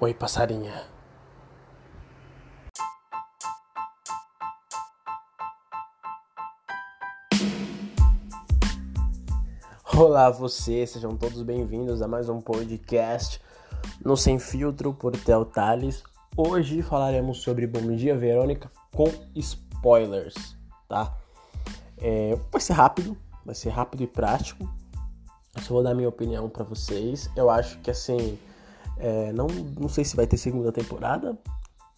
[0.00, 0.86] Oi, passarinha.
[9.92, 13.42] Olá, você, sejam todos bem-vindos a mais um podcast
[14.04, 16.04] no Sem Filtro por Theo Tales.
[16.36, 20.56] Hoje falaremos sobre Bom Dia Verônica com spoilers,
[20.88, 21.12] tá?
[22.00, 24.62] É, vai ser rápido, vai ser rápido e prático.
[25.56, 27.28] Eu só vou dar minha opinião para vocês.
[27.34, 28.38] Eu acho que assim
[28.98, 29.46] é, não,
[29.78, 31.36] não sei se vai ter segunda temporada.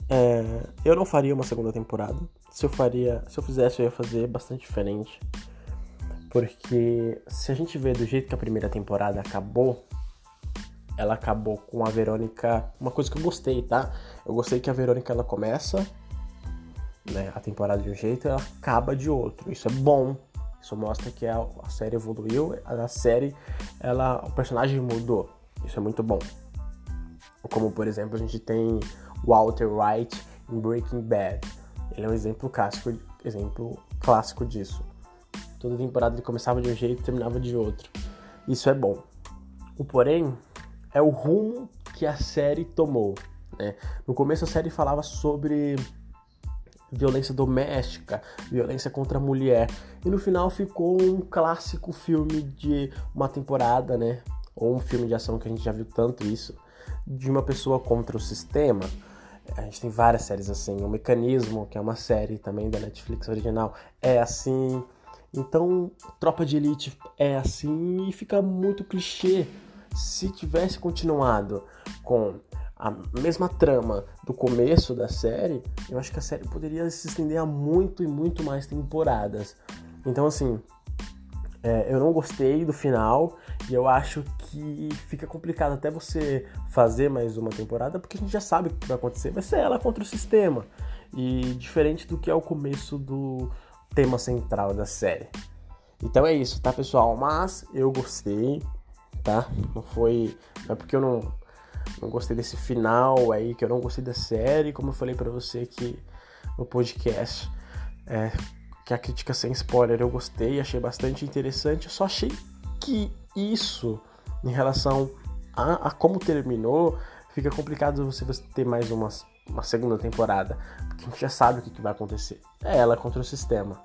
[0.09, 0.43] É,
[0.85, 2.19] eu não faria uma segunda temporada.
[2.51, 5.21] Se eu faria, se eu fizesse, eu ia fazer bastante diferente.
[6.31, 9.85] Porque se a gente vê do jeito que a primeira temporada acabou,
[10.97, 12.73] ela acabou com a Verônica.
[12.81, 13.93] Uma coisa que eu gostei, tá?
[14.27, 15.87] Eu gostei que a Verônica ela começa
[17.11, 19.51] né, a temporada de um jeito ela acaba de outro.
[19.51, 20.17] Isso é bom.
[20.61, 23.35] Isso mostra que a, a série evoluiu, a série,
[23.81, 25.31] ela, o personagem mudou.
[25.65, 26.19] Isso é muito bom.
[27.49, 28.81] Como, por exemplo, a gente tem
[29.25, 31.41] Walter White em Breaking Bad.
[31.97, 32.93] Ele é um exemplo clássico,
[33.25, 34.85] exemplo clássico disso.
[35.59, 37.91] Toda temporada ele começava de um jeito e terminava de outro.
[38.49, 39.03] Isso é bom.
[39.77, 40.37] O porém
[40.93, 43.15] é o rumo que a série tomou.
[43.59, 43.75] Né?
[44.07, 45.77] No começo a série falava sobre
[46.91, 49.69] violência doméstica, violência contra a mulher.
[50.05, 54.23] E no final ficou um clássico filme de uma temporada, né?
[54.61, 56.55] Ou um filme de ação que a gente já viu tanto isso
[57.07, 58.83] de uma pessoa contra o sistema.
[59.57, 60.77] A gente tem várias séries assim.
[60.85, 64.85] O Mecanismo, que é uma série também da Netflix original, é assim.
[65.35, 69.47] Então, Tropa de Elite é assim e fica muito clichê.
[69.97, 71.65] Se tivesse continuado
[72.05, 72.35] com
[72.77, 77.39] a mesma trama do começo da série, eu acho que a série poderia se estender
[77.39, 79.57] a muito e muito mais temporadas.
[80.07, 80.61] Então, assim,
[81.63, 83.37] é, eu não gostei do final
[83.69, 88.33] e eu acho que fica complicado até você fazer mais uma temporada porque a gente
[88.33, 89.31] já sabe o que vai acontecer.
[89.31, 90.65] Vai ser ela contra o sistema.
[91.15, 93.51] E diferente do que é o começo do
[93.95, 95.29] tema central da série.
[96.03, 97.15] Então é isso, tá pessoal?
[97.17, 98.63] Mas eu gostei,
[99.23, 99.47] tá?
[99.75, 100.37] Não foi.
[100.67, 101.21] Não é porque eu não,
[102.01, 105.31] não gostei desse final aí, que eu não gostei da série, como eu falei para
[105.31, 105.99] você aqui
[106.57, 107.51] no podcast.
[108.07, 108.33] É,
[108.91, 111.89] que a crítica sem spoiler eu gostei, achei bastante interessante.
[111.89, 112.33] Só achei
[112.81, 114.01] que isso,
[114.43, 115.09] em relação
[115.55, 116.99] a, a como terminou,
[117.33, 119.09] fica complicado você ter mais uma,
[119.49, 120.59] uma segunda temporada,
[120.89, 122.41] porque a gente já sabe o que, que vai acontecer.
[122.65, 123.81] É ela contra o sistema.